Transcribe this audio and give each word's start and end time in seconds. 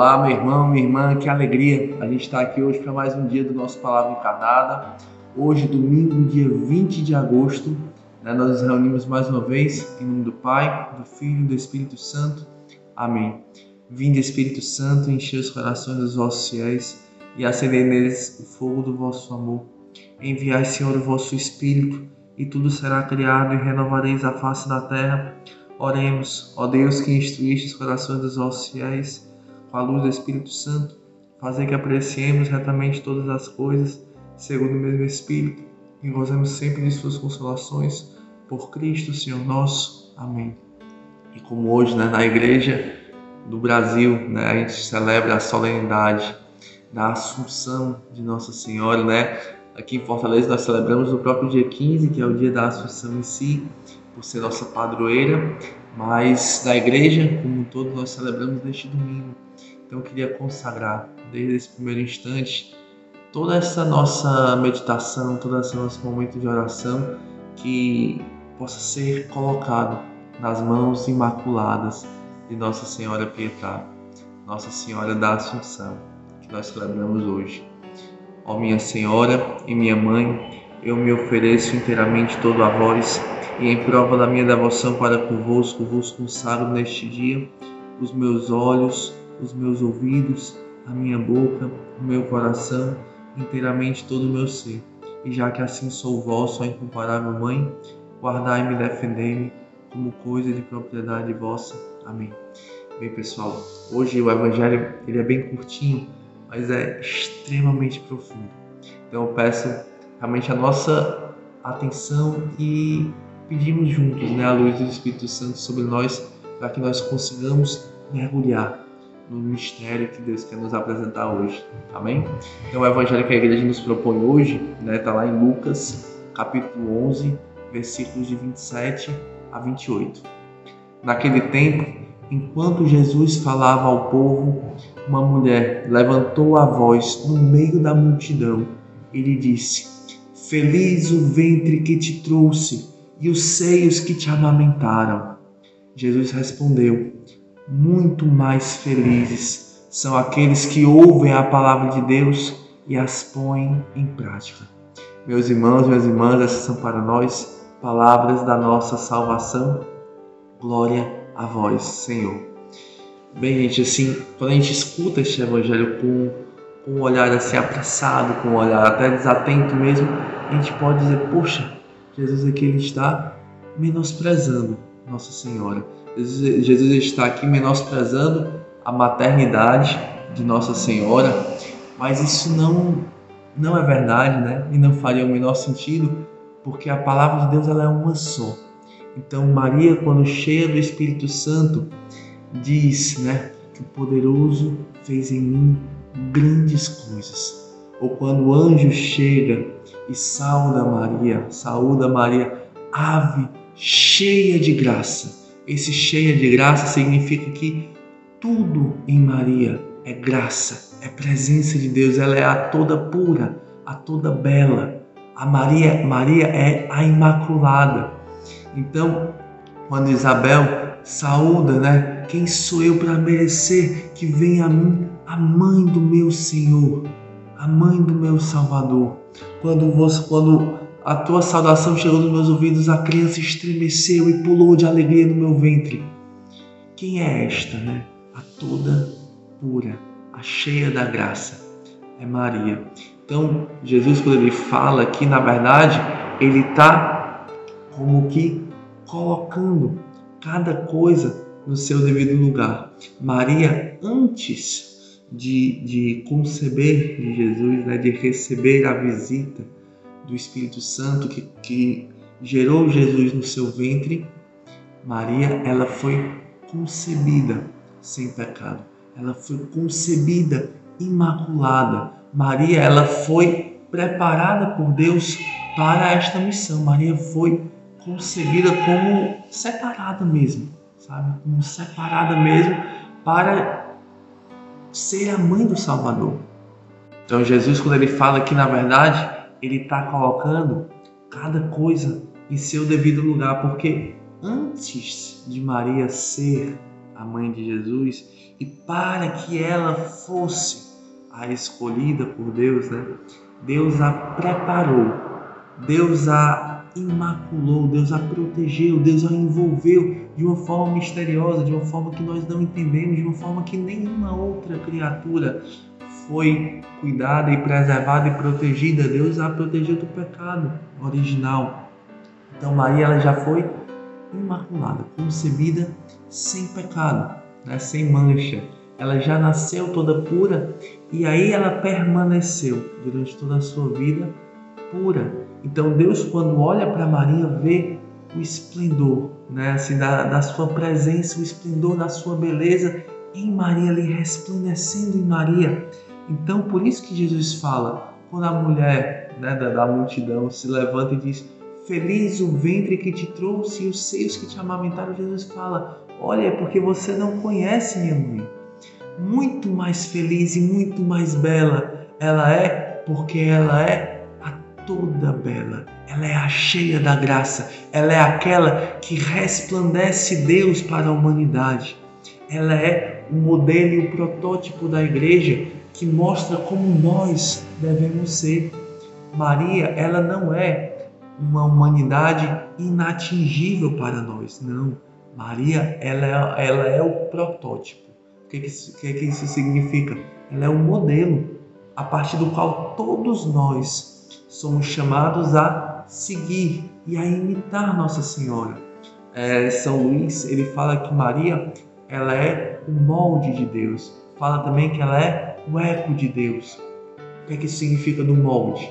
Olá, 0.00 0.16
meu 0.22 0.30
irmão, 0.30 0.66
minha 0.66 0.82
irmã, 0.82 1.14
que 1.16 1.28
alegria 1.28 1.94
a 2.00 2.06
gente 2.06 2.22
estar 2.22 2.40
aqui 2.40 2.62
hoje 2.62 2.78
para 2.78 2.90
mais 2.90 3.14
um 3.14 3.26
dia 3.26 3.44
do 3.44 3.52
nosso 3.52 3.78
Palavra 3.80 4.12
Encarnada. 4.12 4.96
Hoje, 5.36 5.68
domingo, 5.68 6.24
dia 6.24 6.48
20 6.48 7.02
de 7.02 7.14
agosto, 7.14 7.76
né, 8.22 8.32
nós 8.32 8.48
nos 8.48 8.62
reunimos 8.62 9.04
mais 9.04 9.28
uma 9.28 9.42
vez 9.42 10.00
em 10.00 10.06
nome 10.06 10.24
do 10.24 10.32
Pai, 10.32 10.90
do 10.96 11.04
Filho 11.04 11.40
e 11.40 11.48
do 11.48 11.54
Espírito 11.54 11.98
Santo. 11.98 12.46
Amém. 12.96 13.44
Vinde, 13.90 14.18
Espírito 14.18 14.62
Santo, 14.62 15.10
encher 15.10 15.38
os 15.38 15.50
corações 15.50 15.98
dos 15.98 16.14
vossos 16.16 16.48
fiéis 16.48 17.06
e 17.36 17.44
acender 17.44 17.84
neles 17.84 18.40
o 18.40 18.44
fogo 18.56 18.80
do 18.80 18.96
vosso 18.96 19.34
amor. 19.34 19.66
Enviai, 20.18 20.64
Senhor, 20.64 20.96
o 20.96 21.04
vosso 21.04 21.34
Espírito, 21.34 22.08
e 22.38 22.46
tudo 22.46 22.70
será 22.70 23.02
criado, 23.02 23.52
e 23.52 23.58
renovareis 23.58 24.24
a 24.24 24.32
face 24.32 24.66
da 24.66 24.80
terra. 24.80 25.34
Oremos, 25.78 26.54
ó 26.56 26.66
Deus 26.66 27.02
que 27.02 27.12
instruíste 27.14 27.66
os 27.66 27.74
corações 27.74 28.20
dos 28.20 28.36
vossos 28.36 28.68
fiéis 28.68 29.29
com 29.70 29.76
a 29.76 29.82
luz 29.82 30.02
do 30.02 30.08
Espírito 30.08 30.50
Santo, 30.50 30.96
fazer 31.40 31.66
que 31.66 31.74
apreciemos 31.74 32.48
retamente 32.48 33.02
todas 33.02 33.28
as 33.28 33.48
coisas, 33.48 34.04
segundo 34.36 34.72
o 34.72 34.80
mesmo 34.80 35.04
Espírito, 35.04 35.62
e 36.02 36.10
gozemos 36.10 36.50
sempre 36.50 36.82
de 36.82 36.90
suas 36.90 37.16
consolações, 37.16 38.16
por 38.48 38.70
Cristo, 38.70 39.14
Senhor 39.14 39.44
nosso. 39.44 40.12
Amém. 40.16 40.56
E 41.34 41.40
como 41.40 41.72
hoje, 41.72 41.96
né, 41.96 42.06
na 42.06 42.24
igreja 42.26 42.96
do 43.48 43.58
Brasil, 43.58 44.28
né, 44.28 44.46
a 44.46 44.54
gente 44.54 44.72
celebra 44.72 45.36
a 45.36 45.40
solenidade 45.40 46.36
da 46.92 47.12
Assunção 47.12 48.02
de 48.12 48.22
Nossa 48.22 48.52
Senhora, 48.52 49.04
né? 49.04 49.38
Aqui 49.76 49.96
em 49.96 50.04
Fortaleza 50.04 50.48
nós 50.48 50.62
celebramos 50.62 51.12
no 51.12 51.18
próprio 51.18 51.48
dia 51.48 51.68
15, 51.68 52.10
que 52.10 52.20
é 52.20 52.26
o 52.26 52.34
dia 52.34 52.50
da 52.50 52.66
Assunção 52.66 53.18
em 53.18 53.22
si, 53.22 53.62
por 54.14 54.24
ser 54.24 54.40
nossa 54.40 54.64
padroeira, 54.66 55.56
mas 55.96 56.62
na 56.64 56.76
igreja, 56.76 57.40
como 57.42 57.64
todos, 57.64 57.94
nós 57.94 58.10
celebramos 58.10 58.62
neste 58.64 58.88
domingo. 58.88 59.34
Então 59.86 59.98
eu 59.98 60.04
queria 60.04 60.34
consagrar, 60.34 61.08
desde 61.32 61.56
esse 61.56 61.68
primeiro 61.70 62.00
instante, 62.00 62.76
toda 63.32 63.56
essa 63.56 63.84
nossa 63.84 64.56
meditação, 64.56 65.36
todo 65.36 65.58
esse 65.60 65.76
nosso 65.76 66.04
momento 66.04 66.38
de 66.38 66.46
oração, 66.46 67.16
que 67.56 68.24
possa 68.58 68.78
ser 68.78 69.28
colocado 69.28 69.98
nas 70.40 70.60
mãos 70.62 71.06
imaculadas 71.08 72.06
de 72.48 72.56
Nossa 72.56 72.86
Senhora 72.86 73.26
Pietá, 73.26 73.84
Nossa 74.46 74.70
Senhora 74.70 75.14
da 75.14 75.34
Assunção, 75.34 75.96
que 76.40 76.52
nós 76.52 76.66
celebramos 76.66 77.24
hoje. 77.24 77.66
Ó 78.44 78.58
minha 78.58 78.78
Senhora 78.78 79.58
e 79.66 79.74
minha 79.74 79.94
Mãe, 79.94 80.62
eu 80.82 80.96
me 80.96 81.12
ofereço 81.12 81.76
inteiramente 81.76 82.36
todo 82.38 82.62
a 82.62 82.70
vós 82.70 83.20
e 83.60 83.68
em 83.68 83.84
prova 83.84 84.16
da 84.16 84.26
minha 84.26 84.44
devoção 84.44 84.94
para 84.94 85.18
convosco 85.18 85.84
vos 85.84 86.12
consagro 86.12 86.68
neste 86.68 87.06
dia 87.06 87.46
os 88.00 88.10
meus 88.10 88.50
olhos, 88.50 89.14
os 89.42 89.52
meus 89.52 89.82
ouvidos, 89.82 90.58
a 90.86 90.90
minha 90.90 91.18
boca, 91.18 91.70
o 92.00 92.02
meu 92.02 92.22
coração, 92.24 92.96
inteiramente 93.36 94.06
todo 94.08 94.22
o 94.22 94.32
meu 94.32 94.48
ser. 94.48 94.82
E 95.22 95.30
já 95.30 95.50
que 95.50 95.60
assim 95.60 95.90
sou 95.90 96.22
vosso, 96.22 96.62
a 96.62 96.66
incomparável 96.66 97.32
Mãe, 97.32 97.70
guardai-me 98.22 98.74
e 98.74 98.78
defendei-me 98.78 99.52
como 99.92 100.10
coisa 100.24 100.50
de 100.50 100.62
propriedade 100.62 101.30
vossa. 101.34 101.76
Amém. 102.06 102.32
Bem, 102.98 103.10
pessoal, 103.10 103.62
hoje 103.92 104.22
o 104.22 104.30
Evangelho 104.30 104.94
ele 105.06 105.18
é 105.18 105.22
bem 105.22 105.48
curtinho, 105.48 106.08
mas 106.48 106.70
é 106.70 106.98
extremamente 107.00 108.00
profundo. 108.00 108.48
Então 109.08 109.26
eu 109.26 109.34
peço 109.34 109.68
realmente 110.18 110.50
a 110.50 110.54
nossa 110.54 111.34
atenção 111.62 112.42
e 112.58 113.10
pedimos 113.50 113.88
juntos 113.88 114.30
né, 114.30 114.44
a 114.44 114.52
luz 114.52 114.78
do 114.78 114.84
Espírito 114.84 115.26
Santo 115.26 115.58
sobre 115.58 115.82
nós 115.82 116.24
para 116.60 116.68
que 116.68 116.78
nós 116.78 117.00
consigamos 117.00 117.90
mergulhar 118.12 118.86
no 119.28 119.40
mistério 119.40 120.08
que 120.08 120.22
Deus 120.22 120.44
quer 120.44 120.56
nos 120.56 120.72
apresentar 120.72 121.32
hoje. 121.32 121.64
Amém? 121.92 122.24
Então, 122.68 122.82
o 122.82 122.86
evangelho 122.86 123.26
que 123.26 123.32
a 123.32 123.36
igreja 123.36 123.64
nos 123.64 123.80
propõe 123.80 124.18
hoje 124.18 124.60
está 124.78 124.84
né, 124.84 124.98
tá 124.98 125.12
lá 125.12 125.26
em 125.26 125.36
Lucas, 125.36 126.16
capítulo 126.32 127.08
11, 127.08 127.36
versículos 127.72 128.28
de 128.28 128.36
27 128.36 129.10
a 129.50 129.58
28. 129.58 130.22
Naquele 131.02 131.40
tempo, 131.40 131.90
enquanto 132.30 132.86
Jesus 132.86 133.38
falava 133.38 133.82
ao 133.82 134.10
povo, 134.10 134.62
uma 135.08 135.26
mulher 135.26 135.88
levantou 135.90 136.56
a 136.56 136.66
voz 136.66 137.24
no 137.26 137.36
meio 137.36 137.80
da 137.80 137.94
multidão 137.94 138.64
e 139.12 139.20
lhe 139.20 139.36
disse: 139.36 139.88
Feliz 140.34 141.10
o 141.10 141.26
ventre 141.26 141.80
que 141.80 141.96
te 141.96 142.22
trouxe 142.22 142.89
e 143.20 143.28
os 143.28 143.42
seios 143.42 144.00
que 144.00 144.14
te 144.14 144.30
amamentaram. 144.30 145.36
Jesus 145.94 146.30
respondeu: 146.30 147.12
muito 147.68 148.26
mais 148.26 148.78
felizes 148.78 149.70
são 149.90 150.16
aqueles 150.16 150.66
que 150.66 150.84
ouvem 150.84 151.32
a 151.32 151.42
palavra 151.42 151.90
de 151.90 152.02
Deus 152.02 152.54
e 152.88 152.96
as 152.96 153.22
põem 153.22 153.84
em 153.94 154.06
prática. 154.06 154.64
Meus 155.26 155.50
irmãos, 155.50 155.86
minhas 155.86 156.04
irmãs, 156.04 156.40
essas 156.40 156.62
são 156.62 156.76
para 156.76 157.00
nós 157.00 157.60
palavras 157.82 158.42
da 158.42 158.56
nossa 158.56 158.96
salvação. 158.96 159.86
Glória 160.60 161.08
a 161.36 161.46
vós, 161.46 161.82
Senhor. 161.82 162.40
Bem, 163.38 163.62
gente, 163.62 163.82
assim, 163.82 164.22
quando 164.38 164.50
a 164.50 164.54
gente 164.54 164.72
escuta 164.72 165.20
este 165.20 165.42
evangelho 165.42 165.98
com, 166.00 166.30
um 166.88 167.02
olhar 167.02 167.30
assim 167.30 167.56
apressado, 167.56 168.34
com 168.42 168.48
um 168.48 168.56
olhar 168.56 168.84
até 168.84 169.10
desatento 169.10 169.76
mesmo, 169.76 170.08
a 170.48 170.54
gente 170.54 170.72
pode 170.74 170.98
dizer, 171.00 171.18
poxa, 171.30 171.79
Jesus 172.20 172.44
aqui 172.44 172.66
ele 172.66 172.78
está 172.78 173.36
menosprezando 173.78 174.76
Nossa 175.08 175.32
Senhora 175.32 175.84
Jesus 176.16 177.04
está 177.04 177.26
aqui 177.26 177.46
menosprezando 177.46 178.60
a 178.84 178.90
maternidade 178.90 179.98
de 180.34 180.44
Nossa 180.44 180.74
Senhora, 180.74 181.32
mas 181.98 182.22
isso 182.22 182.56
não 182.56 183.04
não 183.56 183.76
é 183.76 183.84
verdade, 183.84 184.40
né? 184.42 184.66
E 184.72 184.78
não 184.78 184.94
faria 184.94 185.24
o 185.24 185.28
menor 185.28 185.54
sentido, 185.54 186.26
porque 186.64 186.88
a 186.88 186.96
palavra 186.96 187.46
de 187.46 187.52
Deus 187.52 187.68
ela 187.68 187.84
é 187.84 187.88
uma 187.88 188.14
só. 188.14 188.56
Então 189.16 189.46
Maria, 189.46 189.96
quando 189.96 190.24
cheia 190.26 190.68
do 190.68 190.78
Espírito 190.78 191.28
Santo, 191.28 191.88
diz, 192.62 193.18
né, 193.18 193.52
que 193.74 193.80
o 193.80 193.84
poderoso 193.84 194.78
fez 195.02 195.30
em 195.30 195.40
mim 195.40 195.78
grandes 196.32 196.88
coisas. 196.88 197.76
Ou 198.00 198.10
quando 198.10 198.46
o 198.46 198.54
anjo 198.54 198.90
chega 198.90 199.66
e 200.10 200.14
sauda 200.14 200.84
Maria, 200.84 201.46
saúda 201.48 202.08
Maria, 202.08 202.64
ave 202.92 203.48
cheia 203.74 204.58
de 204.58 204.74
graça 204.74 205.40
esse 205.70 205.92
cheia 205.92 206.36
de 206.36 206.50
graça 206.50 206.86
significa 206.88 207.48
que 207.52 207.90
tudo 208.40 208.94
em 209.06 209.20
Maria 209.20 209.80
é 210.04 210.12
graça, 210.12 210.98
é 211.00 211.08
presença 211.08 211.78
de 211.78 211.88
Deus, 211.88 212.18
ela 212.18 212.34
é 212.34 212.42
a 212.42 212.68
toda 212.70 212.96
pura, 212.96 213.56
a 213.86 213.94
toda 213.94 214.32
bela. 214.32 215.00
A 215.36 215.46
Maria, 215.46 216.04
Maria 216.04 216.46
é 216.46 216.88
a 216.90 217.04
imaculada. 217.04 218.10
Então, 218.76 219.32
quando 219.88 220.10
Isabel 220.10 220.96
saúda, 221.04 221.78
né? 221.78 222.24
Quem 222.26 222.48
sou 222.48 222.82
eu 222.82 222.96
para 222.96 223.14
merecer 223.14 224.10
que 224.12 224.26
venha 224.26 224.64
a 224.64 224.68
mim 224.68 225.08
a 225.24 225.36
mãe 225.36 225.84
do 225.84 226.00
meu 226.00 226.32
Senhor, 226.32 227.04
a 227.56 227.68
mãe 227.68 228.02
do 228.02 228.14
meu 228.14 228.40
Salvador? 228.40 229.18
Quando 229.60 229.90
você, 229.92 230.26
quando 230.28 230.78
a 231.04 231.16
tua 231.16 231.42
saudação 231.42 231.96
chegou 231.96 232.20
nos 232.20 232.32
meus 232.32 232.48
ouvidos, 232.48 232.88
a 232.88 232.98
criança 232.98 233.40
estremeceu 233.40 234.28
e 234.28 234.42
pulou 234.42 234.74
de 234.74 234.86
alegria 234.86 235.26
no 235.26 235.34
meu 235.34 235.58
ventre. 235.58 236.02
Quem 236.96 237.22
é 237.22 237.44
esta, 237.44 237.76
né? 237.78 238.04
A 238.34 238.40
toda 238.58 239.08
pura, 239.60 239.98
a 240.32 240.42
cheia 240.42 240.90
da 240.90 241.04
graça. 241.04 241.68
É 242.18 242.26
Maria. 242.26 242.82
Então, 243.24 243.66
Jesus, 243.84 244.20
quando 244.20 244.40
ele 244.40 244.50
fala 244.50 245.02
aqui, 245.02 245.24
na 245.24 245.40
verdade, 245.40 245.98
ele 246.40 246.60
está 246.60 247.46
como 247.96 248.28
que 248.28 248.62
colocando 249.06 249.98
cada 250.40 250.74
coisa 250.74 251.46
no 251.66 251.76
seu 251.76 252.00
devido 252.00 252.40
lugar. 252.40 252.92
Maria, 253.20 253.98
antes 254.02 254.89
de, 255.30 255.80
de 255.84 256.24
conceber 256.28 257.16
de 257.16 257.34
Jesus, 257.36 257.86
né, 257.86 257.98
de 257.98 258.10
receber 258.10 258.84
a 258.86 258.94
visita, 258.94 259.62
do 260.26 260.36
Espírito 260.36 260.80
Santo 260.80 261.28
que, 261.28 261.42
que 261.62 262.08
gerou 262.42 262.88
Jesus 262.88 263.32
no 263.32 263.42
seu 263.42 263.70
ventre, 263.70 264.26
Maria, 265.04 265.46
ela 265.64 265.86
foi 265.86 266.40
concebida 266.70 267.64
sem 268.00 268.30
pecado. 268.32 268.84
Ela 269.16 269.34
foi 269.34 269.58
concebida 269.66 270.70
imaculada. 270.98 272.12
Maria, 272.32 272.80
ela 272.80 273.04
foi 273.04 273.80
preparada 273.90 274.76
por 274.76 274.92
Deus 274.92 275.36
para 275.76 276.12
esta 276.12 276.38
missão. 276.38 276.84
Maria 276.84 277.16
foi 277.16 277.64
concebida 278.04 278.70
como 278.84 279.36
separada 279.50 280.24
mesmo, 280.24 280.70
sabe? 280.96 281.40
Como 281.42 281.62
separada 281.62 282.36
mesmo 282.36 282.74
para 283.24 283.79
ser 284.92 285.30
a 285.30 285.38
mãe 285.38 285.66
do 285.66 285.78
Salvador. 285.78 286.38
Então 287.24 287.44
Jesus, 287.44 287.80
quando 287.80 287.94
ele 287.94 288.08
fala 288.08 288.40
que 288.40 288.54
na 288.54 288.66
verdade 288.66 289.38
ele 289.62 289.82
está 289.82 290.06
colocando 290.06 290.86
cada 291.30 291.68
coisa 291.68 292.22
em 292.50 292.56
seu 292.56 292.84
devido 292.84 293.22
lugar, 293.22 293.62
porque 293.62 294.14
antes 294.42 295.44
de 295.46 295.60
Maria 295.60 296.08
ser 296.08 296.76
a 297.14 297.24
mãe 297.24 297.52
de 297.52 297.64
Jesus, 297.64 298.28
e 298.58 298.66
para 298.66 299.28
que 299.30 299.62
ela 299.62 299.94
fosse 299.94 300.90
a 301.30 301.46
escolhida 301.46 302.26
por 302.26 302.50
Deus, 302.50 302.90
né? 302.90 303.04
Deus 303.62 304.00
a 304.00 304.12
preparou, 304.12 305.14
Deus 305.86 306.28
a 306.28 306.79
imaculou, 306.96 307.88
Deus 307.88 308.12
a 308.12 308.18
protegeu, 308.18 308.98
Deus 309.00 309.24
a 309.24 309.32
envolveu 309.32 310.28
de 310.36 310.44
uma 310.44 310.56
forma 310.56 310.94
misteriosa, 310.94 311.64
de 311.64 311.72
uma 311.72 311.84
forma 311.84 312.10
que 312.10 312.22
nós 312.22 312.46
não 312.48 312.62
entendemos, 312.62 313.16
de 313.16 313.22
uma 313.22 313.34
forma 313.34 313.62
que 313.62 313.76
nenhuma 313.76 314.34
outra 314.34 314.78
criatura 314.78 315.62
foi 316.26 316.80
cuidada 317.00 317.50
e 317.50 317.56
preservada 317.58 318.28
e 318.28 318.34
protegida. 318.34 319.08
Deus 319.08 319.38
a 319.38 319.50
protegeu 319.50 319.96
do 319.96 320.06
pecado 320.06 320.72
original. 321.02 321.90
Então 322.56 322.74
Maria 322.74 323.06
ela 323.06 323.18
já 323.20 323.34
foi 323.34 323.64
imaculada, 324.32 325.04
concebida 325.16 325.88
sem 326.28 326.68
pecado, 326.68 327.34
né? 327.64 327.78
sem 327.78 328.10
mancha. 328.10 328.62
Ela 328.98 329.18
já 329.18 329.38
nasceu 329.38 329.92
toda 329.92 330.22
pura 330.22 330.76
e 331.10 331.24
aí 331.24 331.52
ela 331.52 331.80
permaneceu 331.80 332.84
durante 333.02 333.36
toda 333.36 333.56
a 333.56 333.60
sua 333.60 333.88
vida 333.88 334.28
pura. 334.92 335.49
Então 335.64 335.92
Deus, 335.92 336.24
quando 336.24 336.58
olha 336.60 336.90
para 336.90 337.06
Maria, 337.06 337.46
vê 337.46 337.98
o 338.36 338.40
esplendor, 338.40 339.30
né? 339.50 339.72
assim, 339.72 339.98
da, 339.98 340.24
da 340.24 340.42
sua 340.42 340.68
presença, 340.68 341.38
o 341.38 341.42
esplendor 341.42 341.96
da 341.96 342.08
sua 342.08 342.36
beleza 342.36 343.02
em 343.34 343.50
Maria, 343.50 343.90
ali 343.90 344.02
resplandecendo 344.02 345.16
em 345.16 345.22
Maria. 345.22 345.88
Então, 346.28 346.62
por 346.62 346.86
isso 346.86 347.02
que 347.06 347.14
Jesus 347.14 347.54
fala, 347.54 348.14
quando 348.30 348.44
a 348.44 348.52
mulher 348.52 349.34
né, 349.40 349.54
da, 349.56 349.68
da 349.70 349.86
multidão 349.86 350.48
se 350.50 350.68
levanta 350.68 351.14
e 351.14 351.18
diz: 351.18 351.44
Feliz 351.86 352.40
o 352.40 352.52
ventre 352.52 352.96
que 352.96 353.12
te 353.12 353.26
trouxe 353.26 353.84
e 353.84 353.88
os 353.88 354.04
seios 354.04 354.36
que 354.36 354.46
te 354.46 354.58
amamentaram. 354.58 355.14
Jesus 355.14 355.44
fala: 355.44 356.04
Olha, 356.20 356.46
é 356.46 356.50
porque 356.52 356.78
você 356.78 357.12
não 357.12 357.38
conhece 357.38 357.98
minha 357.98 358.14
mãe. 358.14 358.48
Muito 359.18 359.68
mais 359.68 360.06
feliz 360.06 360.56
e 360.56 360.60
muito 360.60 361.02
mais 361.02 361.34
bela 361.34 362.06
ela 362.20 362.52
é, 362.52 363.02
porque 363.06 363.38
ela 363.40 363.82
é 363.82 364.09
toda 364.90 365.32
bela. 365.32 365.86
Ela 366.08 366.26
é 366.26 366.34
a 366.34 366.48
cheia 366.48 366.98
da 366.98 367.14
graça. 367.14 367.70
Ela 367.92 368.12
é 368.12 368.20
aquela 368.20 368.98
que 369.00 369.14
resplandece 369.14 370.44
Deus 370.44 370.82
para 370.82 371.06
a 371.06 371.12
humanidade. 371.12 371.96
Ela 372.50 372.74
é 372.74 373.24
o 373.30 373.36
modelo 373.36 373.94
e 373.94 373.98
o 374.00 374.10
protótipo 374.10 374.88
da 374.88 375.02
igreja 375.02 375.68
que 375.92 376.04
mostra 376.04 376.56
como 376.56 376.98
nós 376.98 377.64
devemos 377.78 378.32
ser. 378.32 378.72
Maria, 379.36 379.86
ela 379.96 380.20
não 380.20 380.52
é 380.52 381.06
uma 381.38 381.64
humanidade 381.64 382.48
inatingível 382.76 383.96
para 383.96 384.20
nós. 384.20 384.60
Não. 384.60 384.96
Maria, 385.36 385.96
ela 386.00 386.56
é, 386.58 386.66
ela 386.66 386.88
é 386.88 387.00
o 387.00 387.26
protótipo. 387.26 388.10
O 388.44 388.48
que, 388.48 388.58
que, 388.58 388.66
isso, 388.66 388.98
que, 389.00 389.12
que 389.12 389.26
isso 389.26 389.46
significa? 389.46 390.18
Ela 390.50 390.64
é 390.64 390.68
o 390.68 390.76
modelo 390.76 391.60
a 391.94 392.02
partir 392.02 392.36
do 392.38 392.46
qual 392.46 392.94
todos 392.96 393.46
nós 393.46 394.19
somos 394.48 394.86
chamados 394.86 395.54
a 395.54 396.04
seguir 396.06 396.90
e 397.06 397.16
a 397.16 397.24
imitar 397.24 397.96
Nossa 397.96 398.22
Senhora. 398.22 398.76
É, 399.34 399.70
São 399.70 400.02
Luís 400.02 400.44
ele 400.44 400.64
fala 400.66 400.96
que 400.98 401.14
Maria 401.14 401.72
ela 402.08 402.34
é 402.34 402.80
o 402.88 402.92
molde 402.92 403.52
de 403.52 403.64
Deus. 403.66 404.12
Fala 404.38 404.64
também 404.64 404.90
que 404.90 405.00
ela 405.00 405.22
é 405.22 405.56
o 405.70 405.78
eco 405.78 406.14
de 406.14 406.28
Deus. 406.28 406.80
O 407.44 407.46
que, 407.46 407.56
que 407.56 407.66
isso 407.66 407.78
significa 407.78 408.24
do 408.24 408.34
molde? 408.34 408.90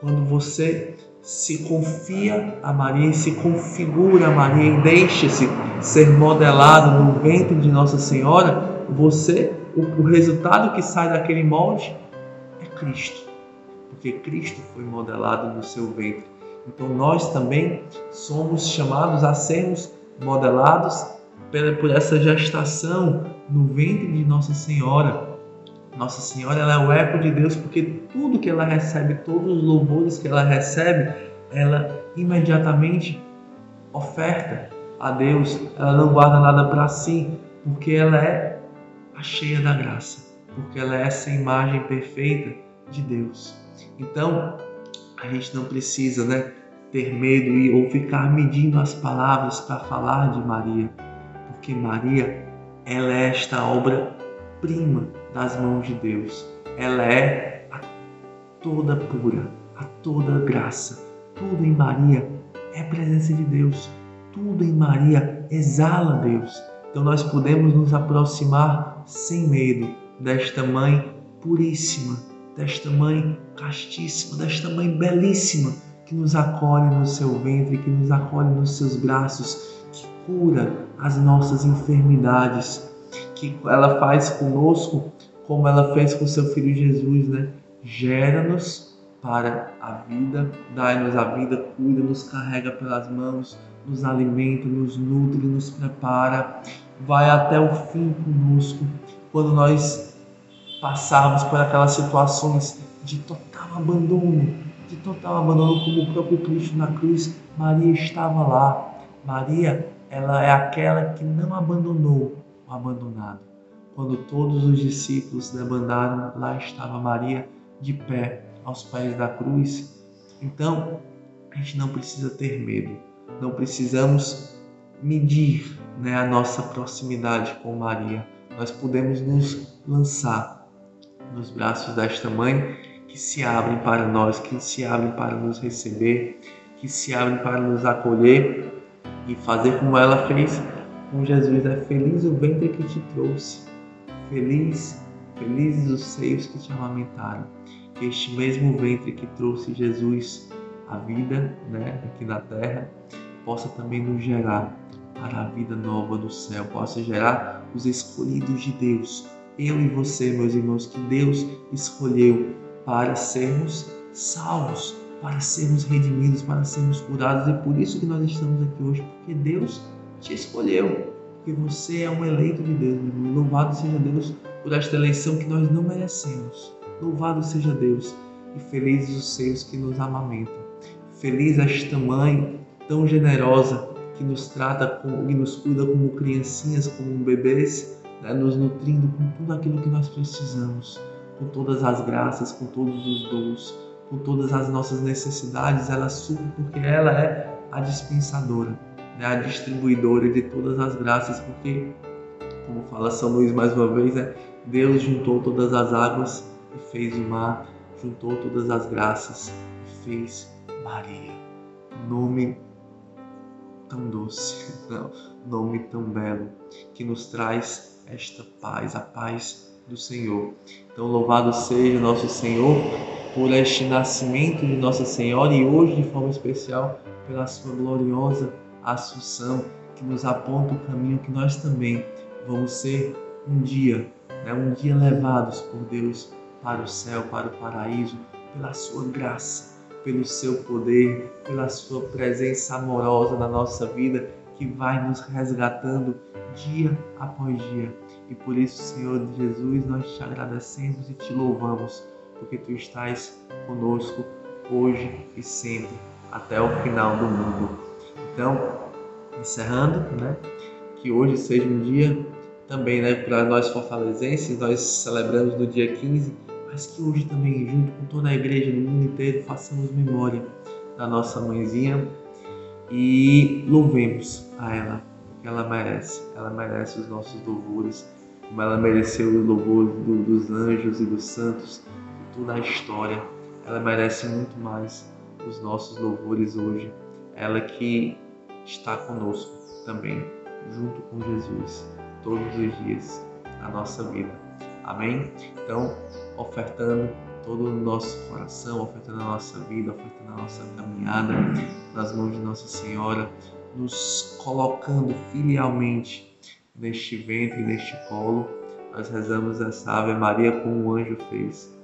Quando 0.00 0.24
você 0.24 0.94
se 1.22 1.64
confia 1.64 2.58
a 2.62 2.72
Maria 2.72 3.12
se 3.12 3.32
configura 3.32 4.28
a 4.28 4.30
Maria 4.30 4.72
e 4.72 4.80
deixa-se 4.82 5.48
ser 5.80 6.10
modelado 6.16 7.02
no 7.02 7.20
ventre 7.20 7.54
de 7.56 7.70
Nossa 7.70 7.98
Senhora, 7.98 8.84
você, 8.88 9.52
o, 9.76 9.82
o 10.00 10.04
resultado 10.04 10.74
que 10.74 10.82
sai 10.82 11.10
daquele 11.10 11.42
molde 11.42 11.94
é 12.62 12.66
Cristo. 12.78 13.27
Porque 13.90 14.12
Cristo 14.12 14.60
foi 14.74 14.84
modelado 14.84 15.54
no 15.54 15.62
seu 15.62 15.88
ventre. 15.92 16.24
Então 16.66 16.88
nós 16.88 17.32
também 17.32 17.82
somos 18.10 18.68
chamados 18.68 19.24
a 19.24 19.34
sermos 19.34 19.92
modelados 20.22 21.06
por 21.80 21.90
essa 21.90 22.20
gestação 22.20 23.24
no 23.48 23.64
ventre 23.64 24.12
de 24.12 24.24
Nossa 24.24 24.52
Senhora. 24.52 25.28
Nossa 25.96 26.20
Senhora 26.20 26.60
ela 26.60 26.74
é 26.74 26.86
o 26.86 26.92
eco 26.92 27.18
de 27.18 27.30
Deus 27.30 27.56
porque 27.56 27.82
tudo 28.12 28.38
que 28.38 28.50
ela 28.50 28.64
recebe, 28.64 29.14
todos 29.24 29.56
os 29.56 29.64
louvores 29.64 30.18
que 30.18 30.28
ela 30.28 30.42
recebe, 30.42 31.12
ela 31.50 31.90
imediatamente 32.16 33.20
oferta 33.92 34.68
a 35.00 35.10
Deus. 35.10 35.58
Ela 35.76 35.92
não 35.92 36.12
guarda 36.12 36.40
nada 36.40 36.64
para 36.68 36.86
si, 36.88 37.30
porque 37.64 37.92
ela 37.92 38.18
é 38.18 38.60
a 39.16 39.22
cheia 39.22 39.60
da 39.60 39.72
graça, 39.74 40.34
porque 40.54 40.78
ela 40.78 40.96
é 40.96 41.02
essa 41.02 41.30
imagem 41.30 41.82
perfeita 41.84 42.67
de 42.90 43.02
Deus. 43.02 43.54
Então, 43.98 44.56
a 45.22 45.26
gente 45.28 45.54
não 45.54 45.64
precisa, 45.64 46.24
né, 46.24 46.52
ter 46.92 47.12
medo 47.12 47.50
e 47.50 47.70
ou 47.70 47.90
ficar 47.90 48.32
medindo 48.32 48.78
as 48.80 48.94
palavras 48.94 49.60
para 49.60 49.80
falar 49.80 50.32
de 50.32 50.46
Maria, 50.46 50.90
porque 51.48 51.74
Maria, 51.74 52.46
ela 52.86 53.12
é 53.12 53.28
esta 53.28 53.62
obra 53.62 54.16
prima 54.60 55.06
das 55.34 55.60
mãos 55.60 55.86
de 55.86 55.94
Deus. 55.94 56.48
Ela 56.78 57.02
é 57.04 57.68
a 57.70 57.80
toda 58.62 58.96
pura, 58.96 59.50
a 59.76 59.84
toda 60.02 60.44
graça. 60.44 61.06
Tudo 61.34 61.64
em 61.64 61.74
Maria 61.74 62.28
é 62.74 62.82
presença 62.84 63.34
de 63.34 63.44
Deus. 63.44 63.90
Tudo 64.32 64.64
em 64.64 64.72
Maria 64.72 65.46
exala 65.50 66.18
Deus. 66.18 66.62
Então 66.90 67.04
nós 67.04 67.22
podemos 67.22 67.74
nos 67.74 67.92
aproximar 67.92 69.02
sem 69.06 69.48
medo 69.48 69.88
desta 70.20 70.64
mãe 70.64 71.14
puríssima, 71.40 72.16
desta 72.58 72.90
mãe 72.90 73.38
castíssima, 73.56 74.44
desta 74.44 74.68
mãe 74.68 74.98
belíssima 74.98 75.72
que 76.04 76.14
nos 76.14 76.34
acolhe 76.34 76.92
no 76.92 77.06
seu 77.06 77.38
ventre, 77.38 77.78
que 77.78 77.88
nos 77.88 78.10
acolhe 78.10 78.48
nos 78.48 78.76
seus 78.76 78.96
braços, 78.96 79.84
que 79.92 80.04
cura 80.26 80.72
as 80.98 81.16
nossas 81.18 81.64
enfermidades, 81.64 82.92
que 83.36 83.56
ela 83.64 84.00
faz 84.00 84.30
conosco 84.30 85.12
como 85.46 85.68
ela 85.68 85.94
fez 85.94 86.14
com 86.14 86.26
seu 86.26 86.52
filho 86.52 86.74
Jesus, 86.74 87.28
né? 87.28 87.48
Gera-nos 87.84 88.98
para 89.22 89.70
a 89.80 89.92
vida, 90.08 90.50
dai-nos 90.74 91.16
a 91.16 91.24
vida, 91.36 91.64
cuida, 91.76 92.02
nos 92.02 92.24
carrega 92.24 92.72
pelas 92.72 93.08
mãos, 93.08 93.56
nos 93.86 94.04
alimenta, 94.04 94.66
nos 94.66 94.96
nutre, 94.96 95.38
nos 95.38 95.70
prepara, 95.70 96.60
vai 97.06 97.30
até 97.30 97.58
o 97.60 97.72
fim 97.72 98.14
conosco. 98.24 98.84
Quando 99.30 99.52
nós 99.52 100.07
passarmos 100.80 101.42
por 101.44 101.60
aquelas 101.60 101.92
situações 101.92 102.80
de 103.04 103.18
total 103.20 103.68
abandono, 103.76 104.54
de 104.88 104.96
total 104.96 105.38
abandono, 105.38 105.84
como 105.84 106.02
o 106.02 106.12
próprio 106.12 106.38
Cristo 106.38 106.76
na 106.76 106.88
cruz, 106.88 107.36
Maria 107.56 107.92
estava 107.92 108.46
lá. 108.46 108.94
Maria, 109.24 109.88
ela 110.10 110.42
é 110.42 110.50
aquela 110.50 111.12
que 111.12 111.24
não 111.24 111.54
abandonou 111.54 112.36
o 112.66 112.72
abandonado. 112.72 113.40
Quando 113.94 114.16
todos 114.24 114.64
os 114.64 114.78
discípulos 114.78 115.50
debandaram, 115.50 116.32
lá 116.38 116.56
estava 116.56 116.98
Maria 116.98 117.48
de 117.80 117.92
pé 117.92 118.44
aos 118.64 118.84
pés 118.84 119.16
da 119.16 119.28
cruz. 119.28 119.98
Então, 120.40 121.00
a 121.50 121.56
gente 121.56 121.76
não 121.76 121.88
precisa 121.88 122.30
ter 122.30 122.60
medo, 122.64 122.96
não 123.40 123.50
precisamos 123.50 124.56
medir 125.02 125.78
né, 125.98 126.16
a 126.16 126.26
nossa 126.26 126.62
proximidade 126.62 127.54
com 127.62 127.76
Maria. 127.76 128.26
Nós 128.56 128.70
podemos 128.70 129.20
nos 129.20 129.80
lançar 129.86 130.57
nos 131.34 131.50
braços 131.50 131.94
desta 131.94 132.28
mãe 132.28 132.76
que 133.08 133.18
se 133.18 133.42
abrem 133.42 133.78
para 133.78 134.06
nós, 134.06 134.38
que 134.38 134.60
se 134.62 134.84
abrem 134.84 135.12
para 135.12 135.34
nos 135.34 135.58
receber, 135.60 136.40
que 136.76 136.88
se 136.88 137.14
abrem 137.14 137.38
para 137.38 137.60
nos 137.60 137.84
acolher 137.84 138.72
e 139.26 139.34
fazer 139.34 139.78
como 139.78 139.96
ela 139.96 140.26
fez 140.26 140.62
com 141.10 141.24
Jesus. 141.24 141.64
É 141.64 141.80
feliz 141.82 142.24
o 142.24 142.34
ventre 142.34 142.68
que 142.68 142.82
te 142.84 143.00
trouxe, 143.14 143.66
feliz, 144.30 145.02
felizes 145.36 145.90
os 145.90 146.04
seios 146.04 146.46
que 146.46 146.58
te 146.58 146.72
amamentaram. 146.72 147.46
Este 148.00 148.36
mesmo 148.36 148.76
ventre 148.76 149.12
que 149.12 149.26
trouxe 149.28 149.74
Jesus 149.74 150.48
a 150.88 150.98
vida, 150.98 151.54
né, 151.70 152.00
aqui 152.04 152.24
na 152.24 152.40
terra, 152.40 152.88
possa 153.44 153.68
também 153.70 154.02
nos 154.02 154.22
gerar 154.22 154.74
para 155.14 155.42
a 155.42 155.48
vida 155.48 155.74
nova 155.74 156.16
do 156.16 156.30
céu, 156.30 156.64
possa 156.66 157.02
gerar 157.02 157.66
os 157.74 157.86
escolhidos 157.86 158.62
de 158.62 158.72
Deus. 158.72 159.28
Eu 159.58 159.80
e 159.80 159.88
você, 159.88 160.30
meus 160.30 160.54
irmãos, 160.54 160.86
que 160.86 161.00
Deus 161.08 161.44
escolheu 161.72 162.54
para 162.84 163.16
sermos 163.16 163.90
salvos, 164.12 164.94
para 165.20 165.40
sermos 165.40 165.82
redimidos, 165.82 166.42
para 166.42 166.62
sermos 166.62 167.00
curados. 167.00 167.48
E 167.48 167.58
por 167.64 167.76
isso 167.76 167.98
que 167.98 168.06
nós 168.06 168.24
estamos 168.24 168.62
aqui 168.62 168.82
hoje, 168.84 169.02
porque 169.02 169.34
Deus 169.34 169.82
te 170.20 170.34
escolheu, 170.34 171.12
porque 171.36 171.52
você 171.60 172.02
é 172.02 172.10
um 172.10 172.24
eleito 172.24 172.62
de 172.62 172.72
Deus. 172.72 173.00
Louvado 173.34 173.74
seja 173.74 173.98
Deus 173.98 174.32
por 174.62 174.72
esta 174.72 174.94
eleição 174.94 175.36
que 175.36 175.46
nós 175.46 175.68
não 175.72 175.82
merecemos. 175.82 176.72
Louvado 177.02 177.44
seja 177.44 177.74
Deus 177.74 178.14
e 178.56 178.60
felizes 178.60 179.16
os 179.16 179.34
seios 179.34 179.64
que 179.64 179.76
nos 179.76 179.98
amamentam. 179.98 180.54
Feliz 181.14 181.58
esta 181.58 181.98
mãe 181.98 182.60
tão 182.86 183.08
generosa 183.08 183.88
que 184.16 184.22
nos 184.22 184.48
trata 184.48 185.02
e 185.28 185.34
nos 185.34 185.56
cuida 185.56 185.84
como 185.84 186.10
criancinhas, 186.10 186.86
como 186.86 187.24
bebês, 187.24 187.97
né? 188.22 188.32
nos 188.32 188.56
nutrindo 188.56 189.08
com 189.16 189.30
tudo 189.32 189.52
aquilo 189.52 189.80
que 189.80 189.88
nós 189.88 190.08
precisamos, 190.08 191.00
com 191.38 191.46
todas 191.48 191.84
as 191.84 192.00
graças, 192.02 192.52
com 192.52 192.66
todos 192.66 193.06
os 193.06 193.30
dons, 193.30 193.78
com 194.10 194.18
todas 194.18 194.52
as 194.52 194.68
nossas 194.68 195.00
necessidades. 195.00 195.90
Ela 195.90 196.08
supre 196.08 196.46
porque 196.56 196.78
ela 196.78 197.12
é 197.12 197.58
a 197.72 197.80
dispensadora, 197.80 198.78
né? 199.18 199.26
a 199.26 199.36
distribuidora 199.36 200.30
de 200.30 200.42
todas 200.42 200.78
as 200.80 200.96
graças, 200.96 201.40
porque, 201.40 201.92
como 202.66 202.82
fala 202.84 203.10
São 203.10 203.30
Luís 203.30 203.52
mais 203.52 203.72
uma 203.72 203.88
vez, 203.88 204.14
né? 204.14 204.34
Deus 204.66 205.02
juntou 205.02 205.40
todas 205.40 205.72
as 205.72 205.92
águas 205.92 206.44
e 206.76 206.78
fez 206.90 207.14
o 207.16 207.20
mar, 207.20 207.66
juntou 208.02 208.36
todas 208.36 208.68
as 208.70 208.86
graças 208.86 209.52
e 209.86 210.04
fez 210.04 210.52
Maria. 210.84 211.32
Nome 212.08 212.58
tão 213.88 214.08
doce, 214.08 214.74
não, 214.90 215.10
nome 215.46 215.80
tão 215.84 216.02
belo, 216.02 216.50
que 216.94 217.04
nos 217.04 217.26
traz 217.26 217.97
esta 218.10 218.44
paz, 218.60 218.94
a 218.96 219.00
paz 219.00 219.70
do 219.86 219.96
Senhor. 219.96 220.54
Então, 220.92 221.06
louvado 221.06 221.52
seja 221.52 221.98
nosso 221.98 222.28
Senhor 222.28 222.76
por 223.34 223.50
este 223.52 223.84
nascimento 223.84 224.66
de 224.66 224.76
Nossa 224.76 225.04
Senhora 225.04 225.52
e 225.54 225.64
hoje, 225.64 225.96
de 225.96 226.10
forma 226.10 226.30
especial, 226.30 227.00
pela 227.26 227.46
sua 227.46 227.74
gloriosa 227.74 228.52
Assunção, 228.82 229.64
que 229.96 230.04
nos 230.04 230.24
aponta 230.24 230.72
o 230.72 230.78
caminho 230.80 231.18
que 231.18 231.30
nós 231.30 231.56
também 231.56 232.04
vamos 232.46 232.72
ser 232.72 233.14
um 233.46 233.60
dia, 233.60 234.10
né, 234.44 234.52
um 234.52 234.72
dia 234.72 234.94
levados 234.94 235.60
por 235.60 235.80
Deus 235.90 236.32
para 236.62 236.82
o 236.82 236.88
céu, 236.88 237.22
para 237.24 237.48
o 237.48 237.50
paraíso, 237.58 238.16
pela 238.54 238.72
sua 238.72 239.04
graça 239.08 239.78
pelo 240.04 240.24
seu 240.24 240.62
poder, 240.62 241.30
pela 241.44 241.68
sua 241.68 242.00
presença 242.02 242.76
amorosa 242.76 243.36
na 243.36 243.48
nossa 243.48 243.86
vida, 243.86 244.30
que 244.58 244.66
vai 244.66 245.06
nos 245.06 245.20
resgatando 245.20 246.16
dia 246.54 246.96
após 247.18 247.56
dia. 247.70 247.94
E 248.28 248.34
por 248.34 248.58
isso, 248.58 248.82
Senhor 248.82 249.24
Jesus, 249.36 249.86
nós 249.86 250.16
te 250.16 250.22
agradecemos 250.22 251.08
e 251.08 251.14
te 251.14 251.32
louvamos, 251.32 252.04
porque 252.38 252.58
tu 252.58 252.72
estás 252.72 253.40
conosco 253.66 254.24
hoje 254.70 255.26
e 255.36 255.42
sempre, 255.42 255.96
até 256.32 256.60
o 256.60 256.68
final 256.82 257.16
do 257.16 257.24
mundo. 257.24 257.78
Então, 258.34 258.58
encerrando, 259.40 260.00
né? 260.20 260.36
Que 260.96 261.12
hoje 261.12 261.38
seja 261.38 261.64
um 261.64 261.80
dia 261.80 262.26
também, 262.66 263.00
né, 263.00 263.14
para 263.14 263.44
nós 263.44 263.68
fortalezenses, 263.68 264.58
nós 264.58 264.80
celebramos 264.80 265.56
no 265.58 265.66
dia 265.66 265.94
15 265.96 266.48
mas 266.70 266.86
que 266.86 267.02
hoje 267.02 267.24
também, 267.24 267.66
junto 267.66 267.92
com 267.92 268.06
toda 268.06 268.28
a 268.28 268.34
igreja 268.34 268.70
do 268.70 268.78
mundo 268.78 269.06
inteiro, 269.06 269.42
façamos 269.44 269.90
memória 269.90 270.44
da 270.96 271.06
nossa 271.06 271.40
mãezinha 271.40 272.06
e 272.90 273.64
louvemos 273.68 274.48
a 274.58 274.74
ela, 274.74 275.02
porque 275.28 275.48
ela 275.48 275.68
merece, 275.68 276.22
ela 276.34 276.50
merece 276.50 277.00
os 277.00 277.08
nossos 277.08 277.44
louvores, 277.46 278.08
como 278.48 278.62
ela 278.62 278.76
mereceu 278.76 279.28
o 279.28 279.44
louvor 279.44 279.86
do, 279.86 280.22
dos 280.24 280.50
anjos 280.50 281.00
e 281.00 281.06
dos 281.06 281.24
santos, 281.24 281.82
de 281.86 282.38
toda 282.38 282.54
a 282.54 282.58
história. 282.58 283.22
Ela 283.66 283.80
merece 283.80 284.26
muito 284.26 284.58
mais 284.58 285.06
os 285.46 285.62
nossos 285.62 285.98
louvores 285.98 286.56
hoje. 286.56 286.90
Ela 287.36 287.60
que 287.60 288.16
está 288.64 288.96
conosco 288.96 289.52
também, 289.84 290.24
junto 290.72 291.00
com 291.02 291.20
Jesus, 291.20 291.86
todos 292.22 292.46
os 292.58 292.84
dias 292.84 293.24
da 293.60 293.68
nossa 293.68 294.02
vida. 294.04 294.30
Amém? 294.84 295.30
Então, 295.64 295.94
ofertando 296.38 297.10
todo 297.48 297.64
o 297.64 297.70
nosso 297.70 298.28
coração, 298.28 298.82
ofertando 298.82 299.22
a 299.22 299.24
nossa 299.24 299.58
vida, 299.60 299.92
ofertando 299.92 300.32
a 300.34 300.42
nossa 300.42 300.62
caminhada 300.76 301.32
nas 301.94 302.14
mãos 302.14 302.32
de 302.32 302.38
Nossa 302.40 302.68
Senhora, 302.68 303.30
nos 303.74 304.38
colocando 304.44 305.14
filialmente 305.32 306.38
neste 306.76 307.16
ventre, 307.16 307.62
neste 307.62 307.96
colo. 308.06 308.46
Nós 308.92 309.08
rezamos 309.08 309.62
essa 309.62 309.90
Ave 309.92 310.12
Maria 310.12 310.60
como 310.60 310.90
o 310.90 310.96
anjo 310.96 311.16
fez. 311.30 311.74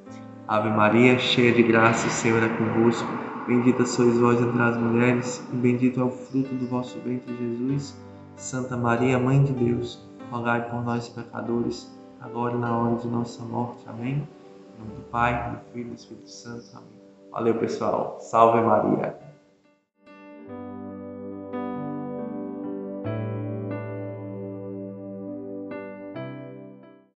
Ave 0.46 0.68
Maria, 0.68 1.18
cheia 1.18 1.54
de 1.54 1.62
graça, 1.62 2.08
o 2.08 2.10
Senhor 2.10 2.42
é 2.42 2.48
convosco. 2.48 3.08
Bendita 3.48 3.86
sois 3.86 4.18
vós 4.18 4.38
entre 4.42 4.60
as 4.60 4.76
mulheres, 4.76 5.42
e 5.50 5.56
bendito 5.56 5.98
é 5.98 6.04
o 6.04 6.10
fruto 6.10 6.54
do 6.54 6.66
vosso 6.66 6.98
ventre, 7.00 7.34
Jesus. 7.36 7.96
Santa 8.36 8.76
Maria, 8.76 9.18
Mãe 9.18 9.42
de 9.42 9.52
Deus, 9.52 10.06
rogai 10.30 10.68
por 10.68 10.84
nós, 10.84 11.08
pecadores, 11.08 11.90
agora 12.20 12.54
e 12.54 12.58
na 12.58 12.76
hora 12.76 12.96
de 12.96 13.08
nossa 13.08 13.42
morte. 13.44 13.82
Amém. 13.86 14.26
Nome 14.78 14.94
do 14.94 15.02
Pai, 15.10 15.52
do 15.52 15.72
Filho 15.72 15.86
e 15.86 15.90
do 15.90 15.94
Espírito 15.94 16.28
Santo. 16.28 16.66
Amém. 16.74 17.00
Valeu, 17.30 17.58
pessoal. 17.58 18.18
Salve 18.20 18.60
Maria. 18.60 19.23